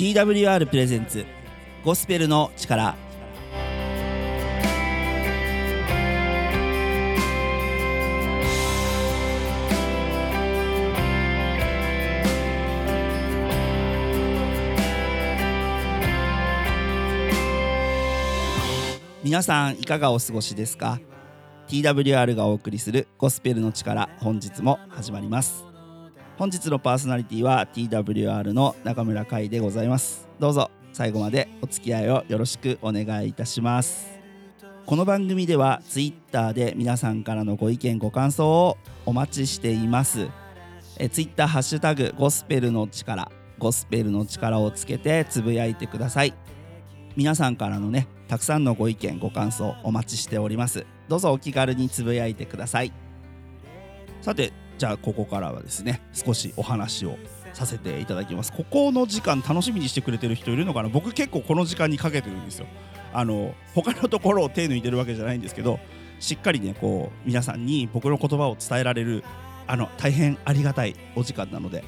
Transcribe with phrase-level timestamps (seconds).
[0.00, 1.26] TWR プレゼンツ。
[1.84, 2.96] ゴスペルの力。
[19.22, 20.98] 皆さんいかがお過ごしですか
[21.68, 25.69] ？TWR がお送りするゴスペルの力本日も始まります。
[26.40, 30.26] 本日のパーソナリティは TWR の中村海でございます。
[30.38, 34.08] どうぞ最後までお付き合いをよろしくお願いいたします。
[34.86, 40.28] この番組では Twitter で皆さんからのご意見ご感想をお待ちしています。
[40.96, 46.32] え Twitter ハッシュタグゴスペルの力ゴスペルの力をつけてつぶやいてください。
[47.16, 50.86] 皆さんからのねたくさんのご意見ご感想お待ちしております。
[51.06, 52.94] どうぞお気軽につぶやいてください。
[54.22, 57.18] さてじゃあここからはですね少しお話を
[57.52, 58.50] させていただきます。
[58.50, 60.88] ここの時間楽しみにしてくれてる人いるのかな？
[60.88, 62.66] 僕結構この時間にかけてるんですよ。
[63.12, 65.78] あの他のところを手抜いてるわけじゃないんですけど
[66.18, 69.22] しっかりねこう皆さんに僕の言葉を伝えられる
[69.66, 71.84] あの大変ありがたいお時間なので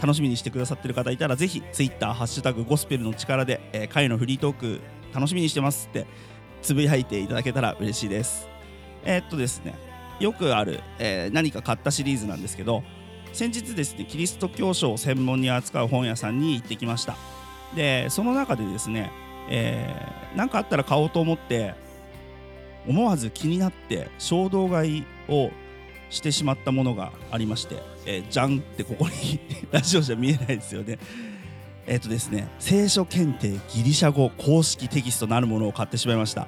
[0.00, 4.80] 楽しみにしてくださってる方いたらぜひ Twitter ハッシュタグゴスペルの力で、えー、回のフリートーク
[5.12, 6.06] 楽しみにしてますって
[6.62, 8.46] つぶやいていただけたら嬉しいです。
[9.04, 9.89] えー、っとですね。
[10.20, 12.82] よくある、えー、何か買ったシリーズなんですけど
[13.32, 17.16] 先日ですねキリスト教書を専門に扱う本屋さんに行ってきました。
[17.74, 19.12] でその中でですね
[19.48, 21.74] 何、えー、かあったら買おうと思って
[22.86, 25.50] 思わず気になって衝動買いを
[26.08, 29.38] してしまったものがありまして、えー、じゃんってここに
[29.70, 30.98] ラジオじゃ見えないですよね。
[31.86, 36.46] えっ、ー、とですね聖書検定ギリシャ語公式テキストなるものを買ってしまいました、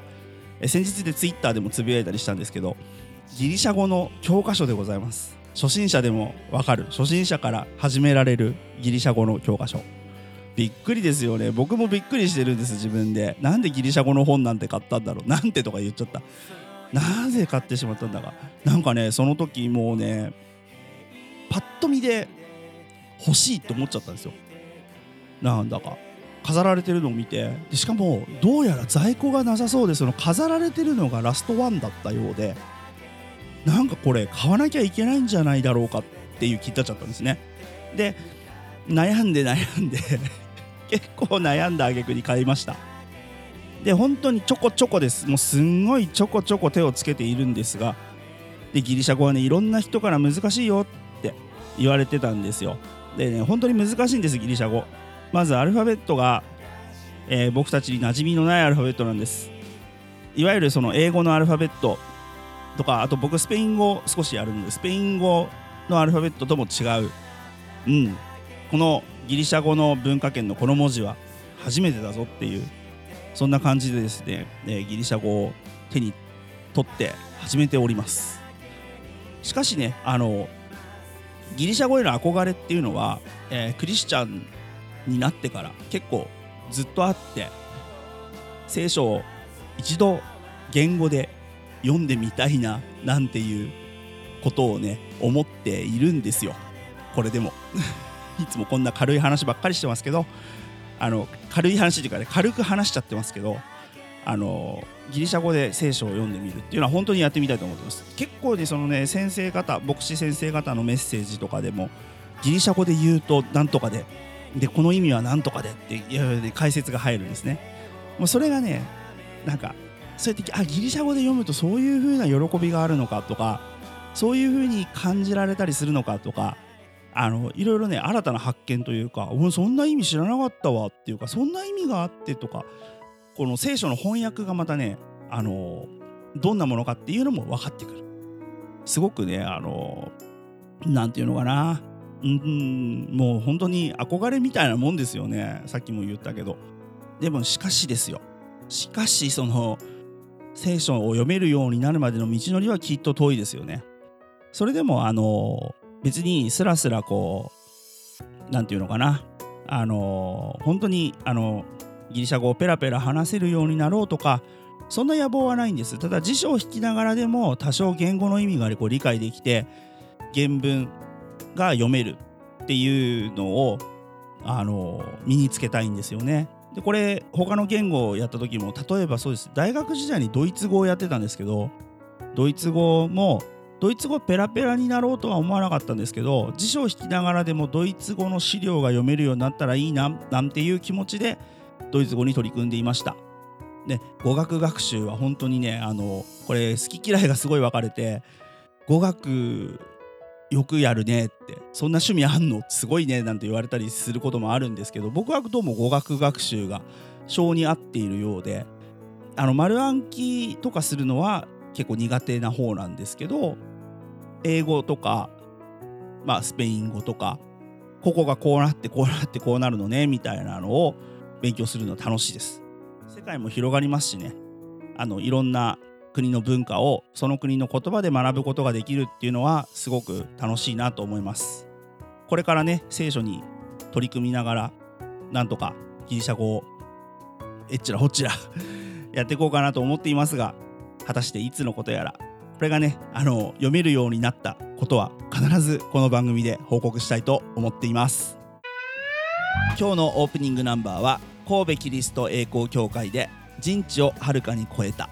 [0.61, 2.77] えー、先日でツイッターでもつぶやいたりしたんですけど
[3.37, 5.37] ギリシャ語の教科書でございます。
[5.55, 6.85] 初心者でもわかる。
[6.91, 9.81] 初心者から始められるギリシャ語の教科書。
[10.55, 11.51] びっくりですよね。
[11.51, 13.37] 僕もびっくりしてるんです自分で。
[13.41, 15.29] なんでギリシャ語の本なんて買ったんだろう。
[15.29, 16.23] なんてとか言っちゃった。
[16.93, 18.35] なぜ買ってしまったんだか。
[18.65, 20.33] なんかねその時もうね
[21.49, 22.29] パッと見で
[23.27, 24.33] 欲しいって思っちゃったんですよ。
[25.41, 25.97] なんだか。
[26.45, 27.55] 飾られてるのを見て。
[27.71, 32.55] でしかもどうやら在庫がなさそうでその飾られてるのがラストワンだったようで。
[33.65, 36.05] なんかこれ買わなきゃいけないんじゃないだろうかっ
[36.39, 37.39] ていう気になっちゃったんですね。
[37.97, 38.17] で
[38.89, 39.99] 悩んで悩んで
[40.91, 42.77] 結構悩んだ挙句に買いました。
[43.85, 45.29] で本当にちょこちょこです。
[45.29, 47.95] もうすんごいちょこちょこ手をつけているんですが。
[48.73, 50.87] でギリシャ語はねいろんな人から難しいよ
[51.19, 51.35] って
[51.79, 52.79] 言われてたんですよ。
[53.17, 54.85] でね本当に難しいんですギリシャ語。
[55.33, 56.43] まずアルファベットが、
[57.29, 59.51] えー、僕たちに馴染みのないアルファベットなんです。
[60.35, 61.99] いわゆるその英語のアルファベット。
[62.77, 65.49] とかあと僕スペイン語少しやるのでスペイン語
[65.89, 67.11] のアルファベットとも違う。
[67.87, 68.17] うん。
[68.71, 71.17] このギリシャ語の文化圏のこの文字は
[71.59, 72.63] 初めてだぞっていう
[73.35, 75.53] そんな感じでですね、えギリシャ語を
[75.91, 76.13] 手に
[76.75, 78.41] 取って始めております。
[79.43, 80.49] しかしねあの
[81.57, 84.47] ギリシャ語への憧れっていうのは、えー、クリスチャン
[85.07, 86.29] になってから結構
[86.71, 87.49] ずっとあって
[88.69, 89.23] 聖書を
[89.77, 90.21] 一度
[90.71, 91.29] 言語で
[91.83, 93.71] 読んでみたいななんていう
[94.43, 96.55] ことをね思っているんですよ。
[97.15, 97.53] これでも。
[98.41, 100.25] いつもこんな軽い話ばっかりしてますけど
[100.99, 103.59] あの軽い話というかね軽く話しちゃってますけど
[104.25, 108.05] あのギリシャ語で聖書を読んでみるっていうのは本当にやってみたいと思ってます。
[108.17, 111.91] 結構ねそのね先生方牧師先生方のメッセージとかでも
[112.43, 114.05] ギリシャ語で言うとなんとかで
[114.57, 117.59] でこの意味はなんとかでっていう解説が入るんですね。
[118.19, 118.83] もうそれがね
[119.45, 119.75] なんか
[120.23, 123.61] そうやってあギリシャ語で読むとそういう風な喜びがあるのかとか
[124.15, 126.57] そういう風に感じられたりするのかとか
[127.13, 132.65] あのいろいろね新たな発見というかそんな意味知らなかったわっていうかそんな意味があってとか
[133.37, 134.97] この聖書の翻訳がまたね
[135.29, 135.87] あの
[136.37, 138.05] どんなものかっていうのも分かってくる。
[138.85, 140.13] すごくねあの
[140.87, 141.83] なんていうのかな。
[142.23, 145.63] うんもう本当に憧れみたいなもんですよね。
[145.67, 146.57] さっきも言ったけど。
[147.21, 148.21] でもしかしですよ。
[148.69, 149.79] しかしその
[150.55, 153.83] 聖書を読めるようになるまでの道のりはきっと遠いですよね。
[154.53, 157.51] それでもあの別にスラスラこ
[158.21, 159.25] う何て言うのかな。
[159.67, 161.65] あの本当にあの
[162.11, 164.43] ギリシャ語をペラペラ話せるようになろうとか
[164.89, 165.99] そんな野望はないんです。
[165.99, 169.67] ただ辞書を引きながらでも多少言語の意味がこう理解できて
[170.35, 170.89] 原文
[171.55, 172.17] が読める
[172.63, 173.79] っていうのを
[174.45, 176.49] あの身につけたいんですよね。
[176.75, 181.71] でこれ他の言語をやった時も例えばそうです大学時代にドイツ語をやってたんですけど
[182.35, 183.43] ドイツ語も
[183.81, 191.39] ドイツ語ペラペラになろうとは思わなかったんですけど辞書を引きながらでもドイツ語の資料が読めるようになったらいいななんていう気持ちで
[191.91, 193.17] ドイツ語に取り組んでいました。
[193.87, 198.23] で語学学習は本当にねあのこれ好き嫌いがすごい分かれて
[198.87, 199.81] 語学
[200.53, 201.59] よくやるねって。
[201.73, 202.63] そんな趣味あんの？
[202.69, 206.83] すごいねなんて言われたりすることもあるんですけど僕はどうも語学学習が
[207.27, 208.67] 性に合っているようで
[209.37, 213.57] あの丸暗記とかするのは結構苦手な方なんですけど
[214.45, 215.31] 英語とか、
[216.27, 217.39] まあ、スペイン語とか
[218.03, 220.95] ここがこうなってこうなってこうなるのねみたいなのを
[221.41, 222.63] 勉強するの楽しいです。
[223.09, 224.35] 世界も広がりますしね。
[224.99, 225.79] あのいろんな
[226.13, 231.69] 国の文化をその国の言葉で学ぶことができるっていうのはすごく楽しいなと思います。
[232.29, 233.43] これからね聖書に
[233.93, 234.73] 取り組みながら
[235.31, 235.75] なんとか
[236.07, 236.65] ギリシャ語を
[237.71, 238.31] えっちらほっちら
[239.13, 240.55] やっていこうかなと思っていますが
[241.07, 242.19] 果たしていつのことやらこ
[242.61, 248.39] れがねあの読めるようになったことは必ずこの番組で報告したいと思っています。
[249.79, 253.31] 今日のオープニングナンバーは神戸キリスト栄光協会で
[253.61, 255.09] 人知をはるかに超えた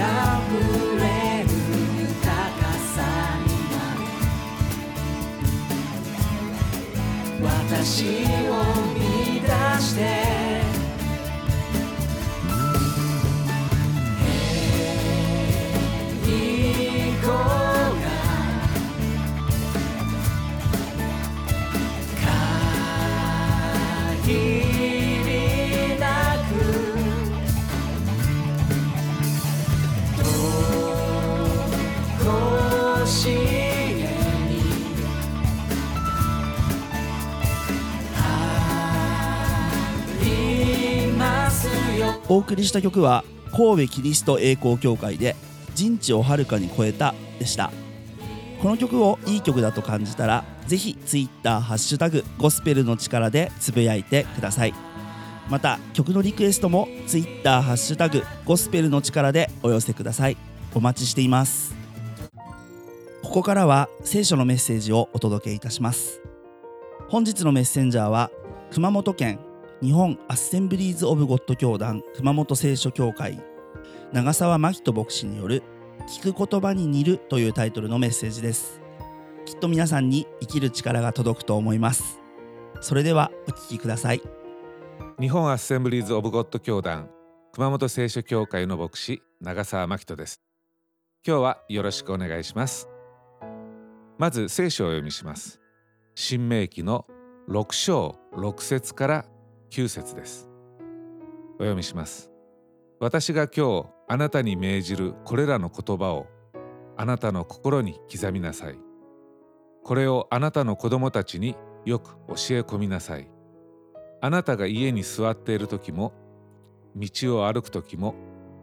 [0.00, 0.52] あふ
[0.96, 1.46] れる
[2.22, 2.26] 高
[2.94, 3.04] さ
[3.44, 3.76] にな
[7.36, 8.50] る私を
[8.94, 8.98] 見
[9.42, 9.46] 出
[9.78, 10.37] して
[42.28, 45.34] お送りした曲は神戸キリスト栄光協会で
[45.74, 47.72] 人知をはるかに超えたでした。
[48.60, 54.74] この曲をいい曲だと感じたらぜひ Twitter ハッシュタグゴスペルの力でつぶやいてください。
[55.48, 60.36] また曲のリクエストも Twitter ハッシュタグゴスペルの力でお寄せください。
[60.74, 61.74] お待ちしています。
[63.22, 66.20] ここからは聖書のメッセージをお届けいたします。
[67.08, 68.30] 本日のメッセンジャーは
[68.70, 69.38] 熊本県
[69.80, 73.40] 日本アッセンブリーズ・オブ・ゴッド教団熊本聖書協会
[74.12, 75.62] 長澤真人牧師による
[76.10, 78.80] 「聞く言葉に似る」というタイトルのメッセージです。
[79.46, 82.18] きっと皆さんに生きる力が届くと思います。
[82.80, 84.22] それではお聞きください。
[85.20, 87.08] 日本アッセンブリーズ・オブ・ゴッド教団
[87.52, 90.42] 熊本聖書協会の牧師長澤真人です。
[91.24, 92.88] 今日はよろしくお願いします。
[94.18, 95.60] まず聖書をお読みします。
[96.16, 97.06] 新明記の
[97.48, 99.24] 6章6節から
[99.70, 100.48] 9節です。
[101.54, 102.30] お読みします。
[103.00, 106.26] 私が今日あなたに命じるこれらの言葉を
[106.96, 108.78] あなたの心に刻みなさい。
[109.84, 113.30] これをあなたの子供たちによく教え込みなさい。
[114.20, 116.12] あなたが家に座っている時も
[116.96, 118.14] 道を歩く時も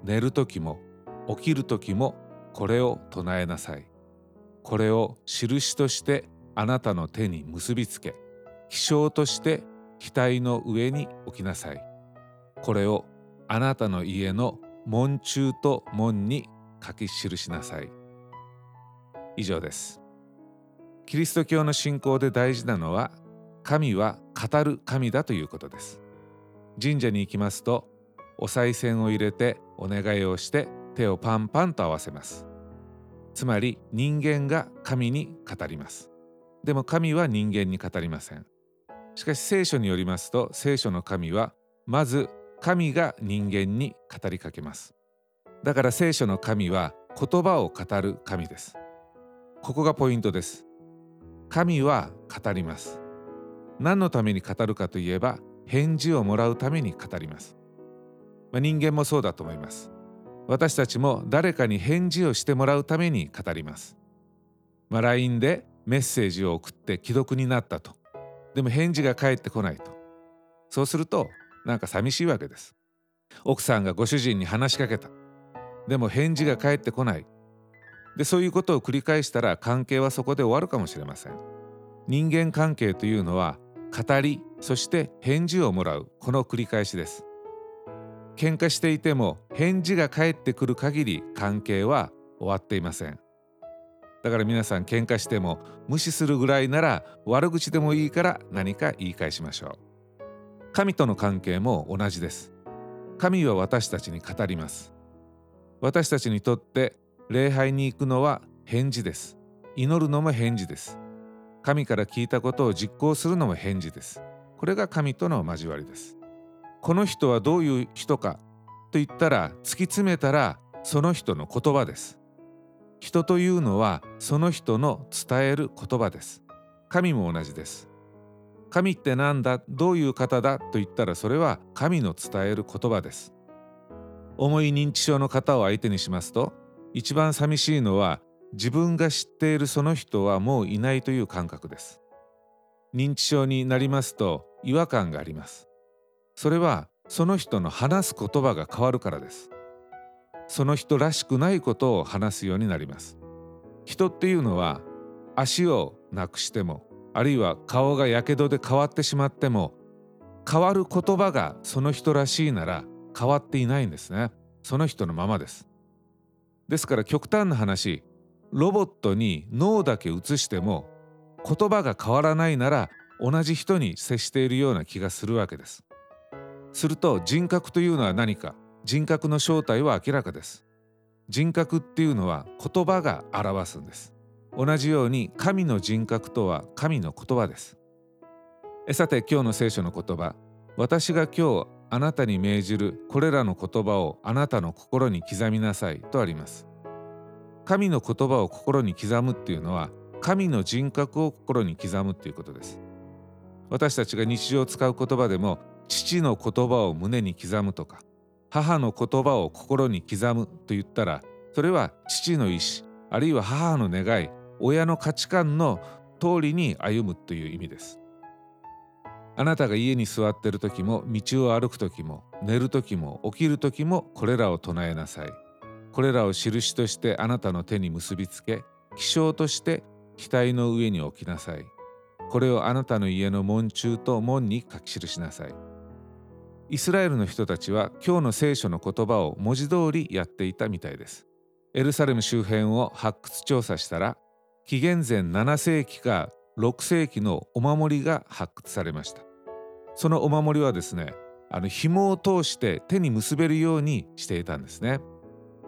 [0.03, 0.79] 寝る時も
[1.29, 2.15] 起きる時も
[2.53, 3.85] これを唱えなさい。
[4.63, 8.15] これを印としてあなたの手に結びつけ
[8.69, 9.63] 気象として
[10.13, 11.81] 額の上に置きなさい。
[12.61, 13.05] これを
[13.47, 16.49] あなたの家の門中と門に
[16.85, 17.91] 書き記しなさい。
[19.37, 20.01] 以上です。
[21.05, 23.11] キリスト教の信仰で大事なのは
[23.63, 26.01] 神は語る神だということです。
[26.81, 27.87] 神社に行きますと
[28.37, 32.45] お賽銭を入れてお願いをして手をパンパンと合わせます。
[33.33, 36.09] つまり人間が神に語ります。
[36.63, 38.45] でも神は人間に語りません。
[39.15, 41.53] しかし聖書によりますと聖書の神は
[41.85, 42.29] まず
[42.61, 44.93] 神が人間に語りかけます。
[45.63, 48.75] だから聖書の神は言葉を語る神です。
[49.61, 50.65] ここがポイントです。
[51.49, 52.11] 神は
[52.43, 52.99] 語ります。
[53.79, 57.57] 何のために語るかといえば返事をもらうために語ります、
[58.51, 59.91] まあ、人間もそうだと思います。
[60.47, 63.97] 私たちも誰かに返事をしてもらうために語ります、
[64.89, 67.93] まあ、LINE でメッセージを送って既読になったと。
[68.55, 69.91] でも返事が返ってこないと。
[70.69, 71.29] そうすると
[71.65, 72.75] なんか寂しいわけです。
[73.43, 75.09] 奥さんがご主人に話しかけた。
[75.87, 77.25] でも返事が返ってこない。
[78.17, 81.33] でそういうことを繰り返したら関係はそこで終わるかもしれません。
[82.07, 83.57] 人間関係というのは
[83.91, 87.25] 語りそして返事をもらうこの繰り返しです。
[88.37, 93.19] 喧嘩していても返事が返ってくる限り関係は終わっていません。
[94.25, 100.73] だから皆さん喧嘩しても無視するぐらいなら悪口でもいいから何か言い返しましょう。
[100.73, 102.51] 神との関係も同じです。
[103.19, 104.91] 神は私たちに語ります。
[105.79, 106.97] 私たちにとって
[107.29, 109.37] 礼拝に行くのは返事です。
[109.75, 110.97] 祈るのも返事です。
[111.61, 114.23] 神から聞いたことを実行するのも返事です。
[114.57, 116.17] これが神との交わりです。
[116.81, 118.39] この人はどういう人か
[118.91, 122.17] と言ったら突き詰めたらその人の言葉です。
[123.05, 126.41] 人というのはその人の伝える言葉です。
[126.89, 127.87] 神も同じです。
[128.71, 129.61] 神って何だ？
[129.69, 130.57] どういう方だ？
[130.57, 133.31] と言ったらそれは神の伝える言葉です。
[134.37, 136.51] 重い認知症の方を相手にしますと
[136.95, 138.21] 一番寂しいのは
[138.53, 142.01] 自分が知っているその人はもういないという感覚です。
[142.95, 145.67] 認知症になりますと違和感があります。
[146.33, 149.51] それはその人の話す言葉が変わるからです。
[150.47, 153.17] その人らしくないことを話すようになります。
[153.85, 154.81] 人っていうのは
[155.35, 159.73] 足をなくしてもあるいは顔がやけどで変わってしまっても
[160.49, 162.83] 変わる言葉がその人らしいなら
[163.17, 164.31] 変わっていないんですね。
[164.63, 165.67] その人のままです。
[166.67, 168.03] ですから極端な話
[168.51, 170.89] ロボットに脳だけ移しても
[171.45, 175.83] 言葉が変わらないなら同じ人に接しているような気がするわけです。
[176.73, 178.55] すると人格というのは何か？
[178.85, 180.63] 人格の正体は明らかです。
[181.27, 184.13] 人格っていうのは言葉が表すんです。
[184.55, 187.79] 同じように神の人格とは神の言葉です。
[188.91, 190.35] さて今日の聖書の言葉。
[190.77, 196.67] 私が今日あなたに命じるこれらの言葉をあなたの心に刻みなさいとあります。
[197.65, 199.89] 神の言葉を心に刻むっていうのは
[200.21, 202.79] 神の人格を心に刻むっていうことです。
[203.71, 208.01] 私たちが日常使う言葉でも父の言葉を胸に刻むとか
[208.55, 211.21] 母の言葉を心に刻むと言ったら
[211.53, 214.29] それは父の意志あるいは母の願い
[214.61, 215.81] 親の価値観の
[216.21, 217.99] 通りに歩むという意味です。
[219.35, 225.29] あなたが家に座ってる時も道を歩く時も寝る時も起きる時もこれらを唱えなさい。
[225.91, 228.63] これらを印としてあなたの手に結びつけ
[228.95, 229.83] 気象として
[230.17, 231.65] 額の上に置きなさい。
[232.29, 235.74] これをあなたの家の門中と門に書き記しなさい。
[236.67, 241.27] イスラエルの人たちは今日の聖書の言葉を文字通りやっていたみたいです。
[241.75, 244.17] エルサレム周辺を発掘調査したら
[244.65, 249.21] 紀元前7世紀か6世紀のお守りが発掘されました。
[249.93, 251.13] そのお守りはですね
[251.51, 254.99] あの紐を通して手に結べるようにしていたんですね。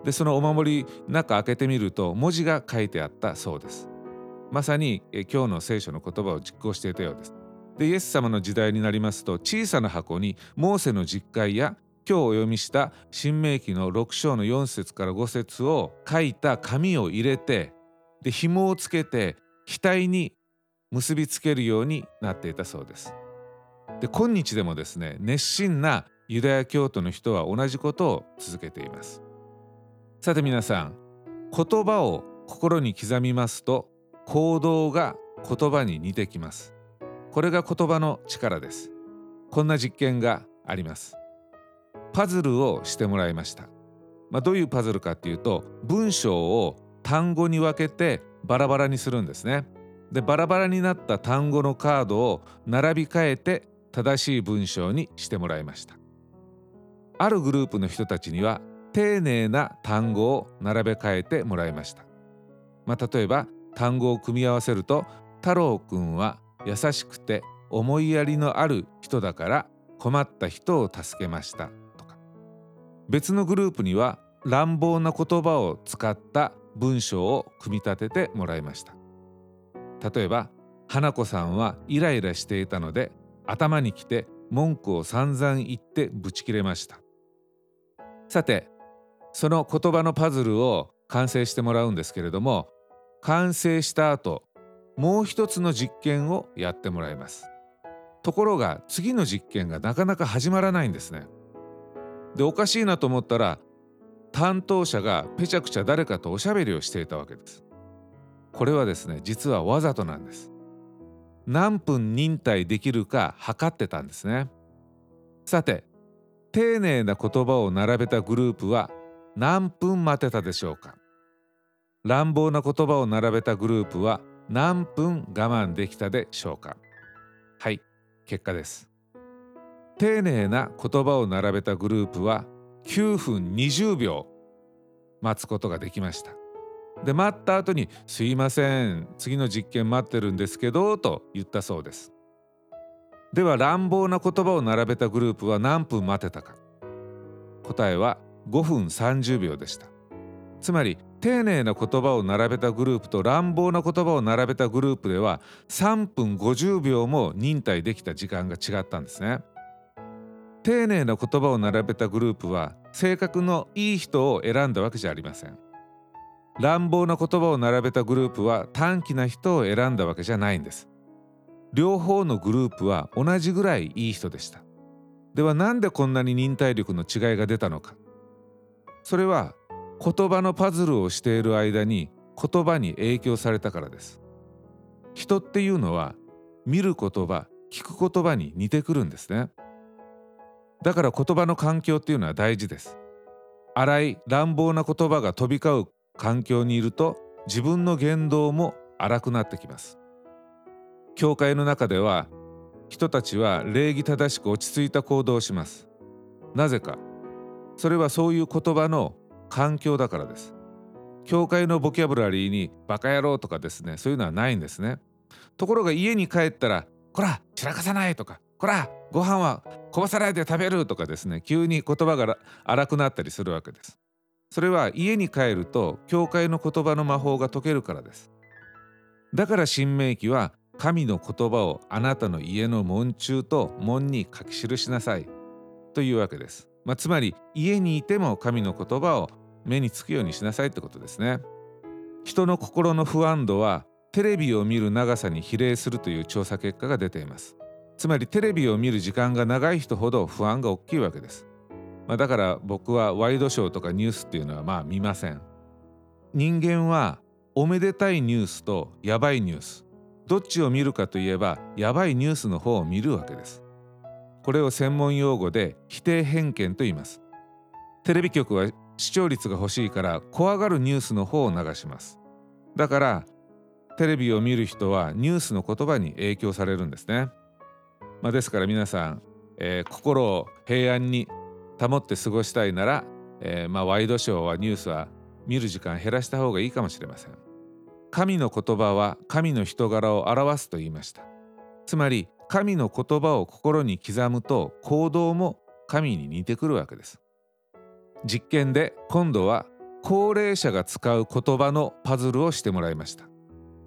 [0.03, 3.87] でそのお守り中開けてみると文字が書いてあったそうです。
[4.51, 7.36] まさに今日の聖書の言葉を実行していたようです。
[7.77, 11.75] でイエス様の時代になりますと小さな箱にモーセの実会や
[12.09, 17.73] 今日お読みした新明記の6章の4節から5節を書いた紙を入れて
[18.21, 19.35] で紐をつけて
[19.67, 20.33] 額に
[20.89, 23.13] 結びつけるようになっていたそうです。
[23.99, 29.21] で今日でもですね熱心なユダヤ教徒の人は同じことを続けています。
[30.21, 30.95] さて皆さん
[31.55, 33.89] 言葉を心に刻みますと
[34.25, 35.15] 行動が
[35.47, 36.76] 言葉に似てきます。
[37.37, 38.89] これが言葉の力です
[39.51, 41.15] こんな実験があります
[42.11, 43.65] パズルをしてもらいました
[44.31, 49.65] まあ、どういうパズルかっていうと文章を単語に分けてバラバラにするんですね。
[50.11, 55.95] でバラバラになった単語のカードを並び替えて正しい文章にしてもらいました。
[57.19, 58.61] あるグループの人たちには
[58.93, 62.03] 丁寧な単語を並べ替えてもらいました。
[62.87, 65.05] まあ、例えば単語を組み合わせると
[65.41, 69.67] 「太郎くんは優しくて思いやりのある人だから
[69.99, 72.17] 困った人を助けました」とか。
[73.09, 78.95] 別のグループには乱暴な言葉を使った文章を組み立ててもらいました。
[80.13, 80.49] 例えば
[80.87, 83.11] 花子さんはイライラしていたので
[83.45, 86.99] 頭にきて文句を散々言ってブチ切れました。
[88.29, 88.69] さて
[89.33, 92.69] その言葉のパズルを完成してもらうんですけれども
[93.21, 94.43] 完成した後
[94.97, 97.45] もう一つの実験をやってもらいます。
[98.23, 101.27] ところが次の実験がなかなか始まらないんですね。
[102.35, 103.59] でおかしいなと思ったら
[104.31, 107.63] 担当者がぺちゃくちゃ誰かとおしゃべりをしていたわけです。
[108.51, 110.51] これはですね実はわざとなんです。
[111.45, 114.49] 何分忍耐できるか測ってたんですね。
[115.45, 115.85] さて
[116.51, 118.89] 丁寧な言葉を並べたグループは
[119.35, 120.95] 何分待てたでしょうか。
[122.03, 126.77] 乱暴な言葉を並べたグループは何分我慢できたでしょうか？
[127.59, 127.81] はい
[128.25, 128.89] 結果です。
[129.97, 132.45] 丁寧な言葉を並べたグループは
[132.85, 134.27] 9分20秒
[135.21, 136.31] 待つことができました。
[137.03, 142.13] で待った後に「すいません次の実験待ってるんですけど」と言ったそうです。
[143.33, 146.55] では乱暴な言葉を並べたグループは何分待てたか？
[147.63, 148.17] 答えは
[148.49, 149.87] 5分30秒でした。
[150.61, 159.39] つまり丁寧な言葉を並べたグループと乱暴な言葉を並べたグループでは3分50秒も忍耐できた時間が違ったんですね。
[160.63, 165.57] 丁寧な言葉を並べたグループは性格のいい人を選んだわけじゃありません。
[166.59, 170.87] 乱暴な言葉を並べたグループは短気な人を選んだわけじゃないんです。
[171.73, 174.61] 両方のグループは同じぐらいいい人でした。
[175.35, 177.95] ではなんでこんなに忍耐力の違いが出たのか。
[179.03, 179.53] それは
[180.03, 184.19] 言葉のパズルをしている間に言葉に影響されたからです。
[185.13, 186.15] 人っていうのは
[186.65, 189.49] 見る言葉聞く言葉に似てくるんですね。
[190.83, 192.97] だから言葉の環境っていうのは大事です。
[193.73, 195.85] 荒い乱暴な言葉が飛び交う
[196.17, 199.97] 環境にいると自分の言動も荒くなってきます。
[201.15, 202.27] 教会の中では
[202.89, 205.87] 人たちは礼儀正しく落ち着いた行動をします。
[206.53, 206.97] なぜか。
[207.75, 209.13] それはそういう言葉の
[209.49, 210.53] 環境だからです。
[211.25, 214.97] 教会のボキャブラリーにバカ野郎とかですねそういうのはないんですね。
[215.57, 223.97] ところが家に帰ったらこら散らかさないとかこらご飯はこぼさないで食べるとかですね急に言葉が荒くなったりするわけです。
[224.49, 228.31] それは家に帰ると教会の言葉の魔法が解けるからです。
[229.33, 235.27] だから新明記は神の言葉をあなたの家の門中と門に書き記しなさい
[235.93, 236.69] というわけです。
[236.85, 239.29] まあ、つまり家にいても神の言葉を
[239.67, 241.39] 目につくようにしなさいってことですね。
[242.23, 247.55] 人の心の不安度はテレビを見る長さに比例するという調査結果が出ています。
[247.97, 251.45] つまりテレビを見る時間が長い人ほど不安が大きいわけです。
[252.07, 255.41] まあ、だから僕はワイドショーとかニュースっていうのはまあ見ません。
[256.33, 257.19] 人間は
[257.55, 259.85] おめでたいニュースとやばいニュース
[260.27, 263.63] どっちを見るかといえばやばいニュースの方を見るわけです。
[264.43, 267.21] これを専門用語で否定偏見と言います。
[268.03, 272.19] テレビ局は視聴率が欲しいから怖がるニュースの方を流します。
[272.75, 273.25] だから
[273.97, 277.29] テレビを見る人はニュースの言葉に影響されるんですね、
[278.21, 279.21] まあ、ですから皆さん、
[279.57, 281.27] えー、心を平安に
[281.79, 283.03] 保って過ごしたいなら、
[283.41, 285.07] えー、まあ、ワイドショーはニュースは
[285.47, 287.31] 見る時間減らした方がいいかもしれません。
[288.11, 291.23] 神の言葉は神の人柄を表すと言いました。
[291.85, 297.19] つまり神の言葉を心に刻むと行動も神に似てくるわけです。
[298.25, 299.65] 実験で今度は
[300.03, 303.25] 高齢者が使う言葉のパズルをしてもらいました。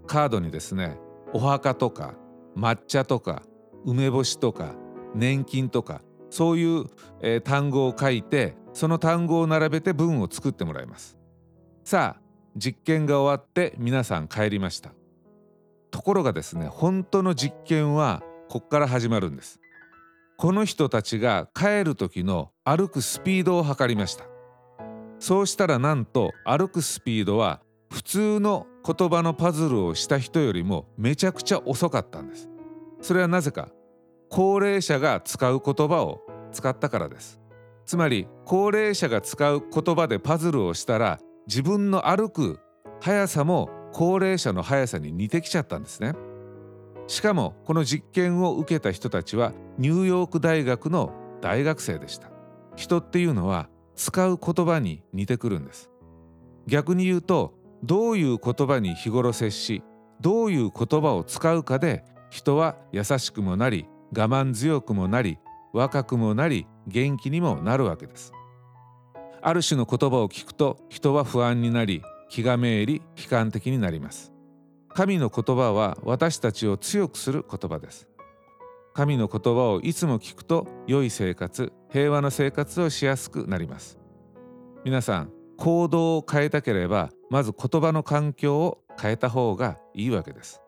[0.07, 0.99] カードにですね
[1.33, 2.15] お墓とか
[2.57, 3.43] 抹茶とか
[3.85, 4.75] 梅干しとか
[5.15, 6.85] 年金とかそういう、
[7.21, 11.19] えー、単語を書いてその単語を並べて文を作ってもらいます。
[11.85, 12.23] さあ
[12.57, 14.93] 実験が終わって皆さん帰りました。
[15.91, 19.61] ところがですね本当の実験はこっから始まるんです。
[20.41, 24.25] この人たちが帰る時の歩くスピードを測りました。
[25.19, 27.61] そうしたらなんと歩くスピードは
[27.93, 32.49] 普通の言葉のパズルをした人よりもめちゃくちゃ遅かったんです。
[33.03, 33.69] それはなぜか
[34.31, 36.23] 高齢者が使う言葉を
[36.53, 37.39] 使ったからです。
[37.85, 42.61] つまり高齢者が使う言葉でパズルをしたら自分の歩く
[43.03, 46.15] 速さも高齢者の速さに似てきちゃったんですね。
[47.09, 52.31] しかもこの実験を受けた人たちはニューヨーク大学の大学生でした。
[52.77, 55.91] 人っていうのは使う言葉に似てくるんです。
[56.67, 59.83] 逆に言うとどういう言葉に日頃接し
[60.21, 65.39] どういう言葉を使うかで人は優しくもなり我慢強くもなり
[65.73, 68.35] 若くもなり元気にもなるわけです。
[69.41, 74.31] ある種の言葉を聞くと人は不安になり気がめいり悲観的になります。
[74.91, 78.10] 神の言葉は私たちを強くする言葉です。
[78.93, 83.99] 神の言葉をいつも聞くと良い生活平和な生活をしやすくなります。
[84.85, 90.61] 皆さん行動を変えたければまず言葉の環境を変えた方がいいわけです。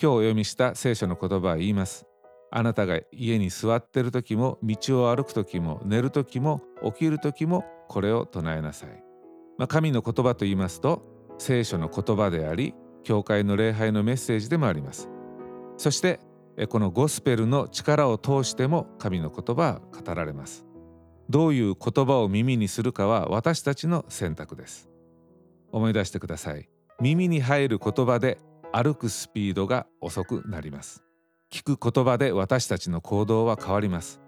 [0.00, 2.06] 今日お読みした聖書の言葉は言います。
[2.50, 8.90] あなたが家に座ってる時も道を歩く時も寝る時も起きる時もこれを唱えなさい、
[9.58, 11.02] まあ、神の言葉と言いますと
[11.38, 15.10] 聖書の言葉であり教会の礼拝のメッセージでもあります。
[15.76, 16.20] そして
[16.68, 20.64] このゴスペルの力を通しても神の言葉は語られます。
[21.28, 24.88] どういう言葉を耳にするかは私たちの選択です。
[25.72, 26.68] 思い出してください。
[27.00, 28.38] 耳に入る言葉で
[28.72, 31.02] 歩くスピードが遅くなります。
[31.50, 34.20] 聞く言葉で私たちの行動は変わります。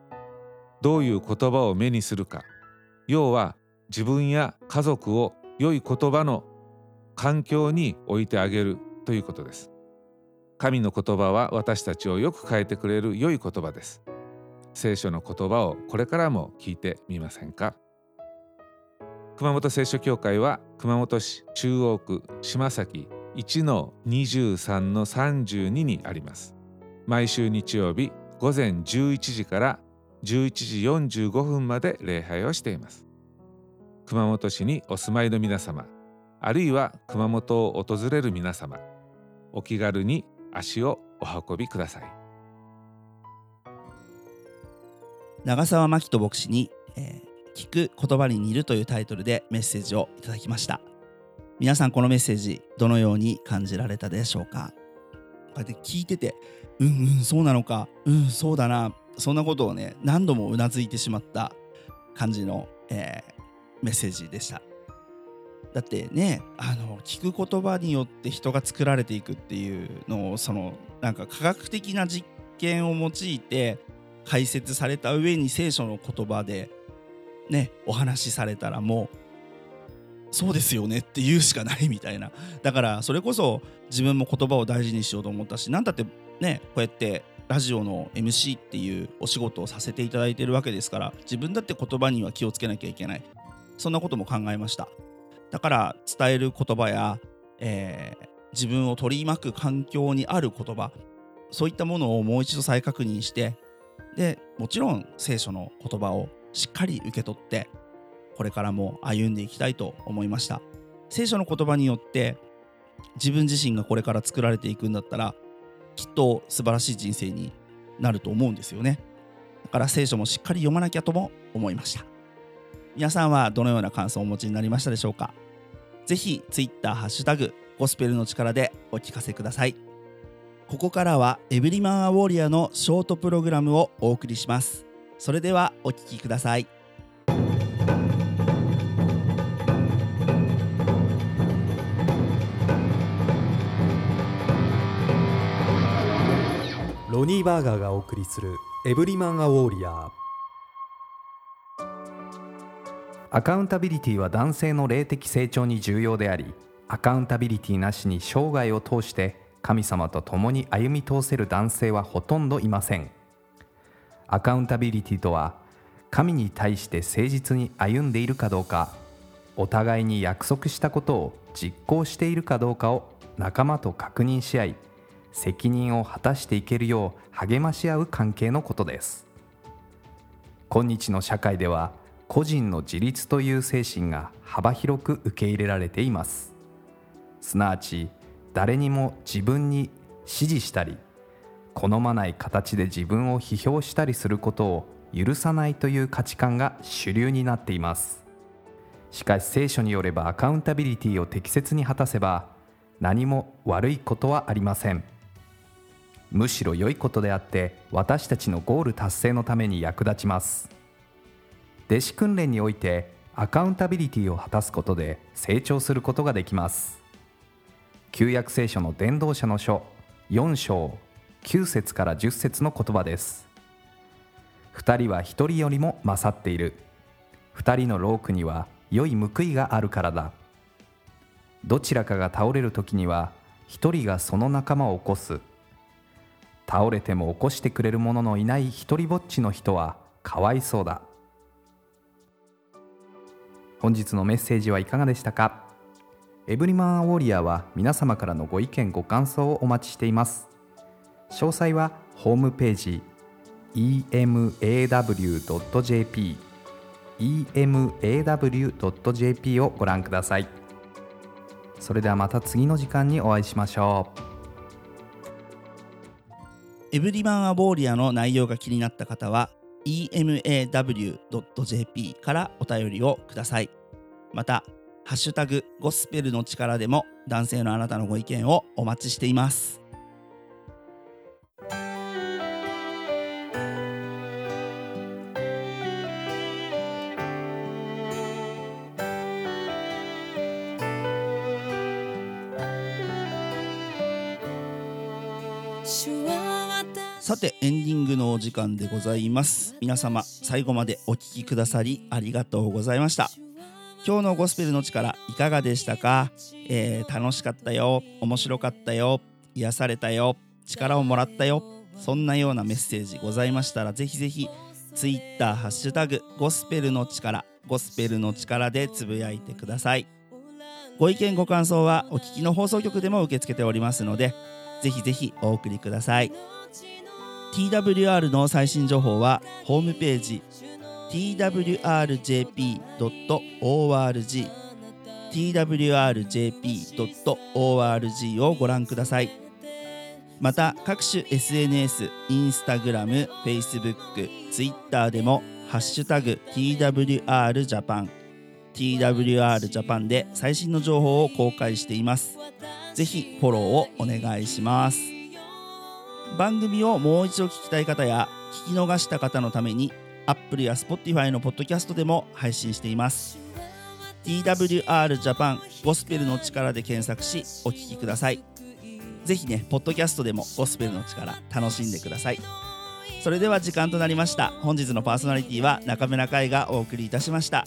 [0.83, 2.43] どういう言葉を目にするか。
[3.07, 3.57] 要は
[3.89, 6.45] 自分や家族を良い言葉の
[7.15, 9.71] 環境に置いてあげるということです。
[10.59, 14.03] 神の言葉は私たちをよく変えてくれる良い言葉です。
[14.73, 17.75] 聖書の言葉をこれからも聞いてみませんか？
[19.37, 26.55] 熊本聖書協会は熊本市中央区島崎1の23の32にあります。
[27.07, 29.79] 毎週日曜日午前11時から
[30.25, 30.51] 11
[31.11, 33.05] 時45分まで礼拝をしています。
[34.07, 35.87] 熊本市にお住まいの皆様
[36.41, 38.79] あるいは熊本を訪れる皆様
[39.53, 42.03] お気軽に足をお運びください。
[45.45, 50.79] 長澤真人牧師に、えー聞く言葉に似るというタイトルでメッセージをいただきました。
[51.59, 54.75] 皆さんこのメッセージどのように感じられたでしょうか？
[54.75, 56.35] こうやって聞いてて
[56.81, 61.51] うんうんそうなのかうんそうだなそんなことをね何度もうなずいてしまった
[62.15, 63.33] 感じの、えー
[63.83, 64.61] メッセージでした。
[65.77, 73.77] だってねあの聞く言葉によって人が作られていくっていうのをそのなんか科学的な実験を用いて
[74.25, 76.71] 解説された上に聖書の言葉で
[77.51, 79.17] ねお話しされたらもう
[80.31, 83.61] そうですよねって言うしかないみたいなだからそれこそ
[83.91, 86.07] 自分も言葉を大事にしようと思ったし何だって
[86.41, 93.23] ねこうやってラジオの MC っていうお仕事をさせていただいてるわけですから自分だって言葉には気をつけなきゃいけない
[93.77, 94.89] そんなことも考えました。
[95.57, 97.19] だから伝える言葉や、
[97.59, 100.91] えー自分を取り巻く環境にある言葉
[101.51, 103.55] そういったものをもう一度再確認して
[104.17, 107.69] でもちろん聖書の言葉をしっかり受け取って
[108.35, 110.63] これからも歩んでいきたいと思いました。
[111.11, 112.39] 聖書の言葉によって
[113.17, 115.35] 自分自身がこれから作られていくんだったら
[115.95, 117.53] きっと素晴らしい人生に
[117.99, 118.99] なると思うんですよね。
[119.65, 122.07] だから聖書もしっかり読まなきゃとも思いました。
[122.95, 125.35] 皆さんはどのような感想をお持ちになりましたでしょうか？
[126.07, 129.77] ぜひ Twitter ハッシュタグゴスペルの力でお聞かせください。
[130.69, 134.87] ここからはエブリマンアウォーリアのショートプログラムをお送りします。
[135.19, 136.67] それではお聞きください。
[147.11, 148.55] ロニーバーガーがお送りする
[148.87, 149.91] エブリマン・ア・ウォーリア。
[149.91, 150.26] ー
[153.31, 156.55] アカウンタビリティは男性の霊的成長に重要であり
[156.89, 163.11] アカウンタビリティなしに生涯を通して神様と共に歩み通せる男性はほとんどいません。
[164.29, 165.55] アカウンタビリティとは
[166.11, 168.91] 神に対して誠実に歩んでいるかどうか
[169.57, 173.09] お互いに約束したことを実行しているかどうかを
[173.39, 174.75] 仲間と確認し合い
[175.33, 179.27] 責任を果たしていけるよう励まし合う関係のことです。
[180.69, 181.93] 今日の社会では
[182.29, 186.55] 個人の自立という精神が幅広く受け入れられています。
[187.41, 188.09] すなわち
[188.53, 190.99] 誰にも自分に指示したり
[191.75, 198.25] 好まない形で自分を批評したりすることを許さないという価値観が主流になっています。
[199.11, 202.49] しかし聖書によればアカウンタビリティを適切に果たせば
[202.99, 205.05] 何も悪いことはありません。
[206.33, 210.76] むしろ良いことであって私たちのゴール達成のために役立ちます。
[211.89, 217.01] 弟子訓練においてアカウンタビリティを果たすことで成長することができます。
[218.11, 219.85] 旧約聖書の伝道者の書
[220.31, 220.99] 4章
[221.45, 223.47] 9節から10節の言葉です。
[224.75, 226.75] 2人は1人よりも勝っている。
[227.57, 230.33] 2人のロークには良い報いがあるからだ。
[231.65, 233.31] どちらかが倒れる時には
[233.69, 235.41] 1人がその仲間を起こす。
[236.69, 241.01] 倒れても起こしてくれる者のいない一人ぼっちの人はかわいそうだ。
[243.81, 245.65] 本日のメッセージはいかがでしたか？
[246.49, 250.49] エブリマンウォリアは皆様からのご意見ご感想をお待ちしています。
[251.31, 253.03] 詳細はホームページ
[253.75, 254.57] emaw.jp
[257.53, 260.49] emaw.jp をご覧ください。
[261.81, 264.21] それではまた次の時間にお会いしましょう。
[266.93, 269.51] エブリマンアボーリアの内容が気になった方は
[269.87, 271.15] emaw.jp
[272.15, 273.71] からお便りをください。
[274.33, 274.65] また
[275.05, 279.81] ハッシュタグゴスペルの力でも男性のあなたのご意見をお待ちしています。
[297.27, 299.75] さてエンディングのお時間でございます。
[299.81, 303.31] 皆様最後までお聞きくださりありがとうございました。
[304.07, 306.31] 今日のゴスペルの力いかがでしたか、
[306.69, 308.05] えー楽しかったよ。
[308.21, 309.21] 面白かったよ。
[309.57, 310.37] 癒されたよ。
[310.67, 311.65] 力をもらったよ。
[311.97, 314.49] そんなようなメッセージございましたらぜひぜひ
[314.95, 320.07] Twitter ハッシュタグゴスペルの力ゴスペルの力でつぶやいてください。
[320.97, 324.33] ご意見ご感想はお聞きの放送局でも受け付けておりますので
[324.81, 326.31] ぜひぜひお送りください。
[327.57, 330.43] TWR の最新情報はホームページ
[331.11, 331.87] twrjp.org
[335.33, 336.05] twrjp.org
[338.45, 339.31] をご覧ください。
[340.39, 343.97] また各種 SNS インスタグラム、Facebook、
[344.53, 348.11] Twitter でもハッシュタグ TWR ジャパン
[348.75, 352.37] TWR ジャパンで最新の情報を公開しています。
[352.93, 355.16] ぜひフォローをお願いします。
[356.37, 358.29] 番組をもう一度聞きたい方や
[358.67, 359.93] 聞き逃した方のために
[360.27, 363.39] Apple や Spotify のポッドキャストでも配信しています。
[364.25, 368.43] TWR ジャパンゴスペルの力で検索しお聞きください。
[369.25, 372.41] ぜひねポッドキャストでもゴスペルの力楽しんでください。
[373.23, 374.49] それでは時間となりました。
[374.63, 377.67] 本日のパーソナリティは中村海がお送りいたしました。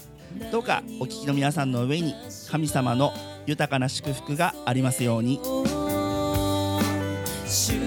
[0.52, 2.14] どうかお聞きの皆さんの上に
[2.52, 3.14] 神様の
[3.48, 5.40] 豊かな祝福がありますように。
[7.48, 7.79] 主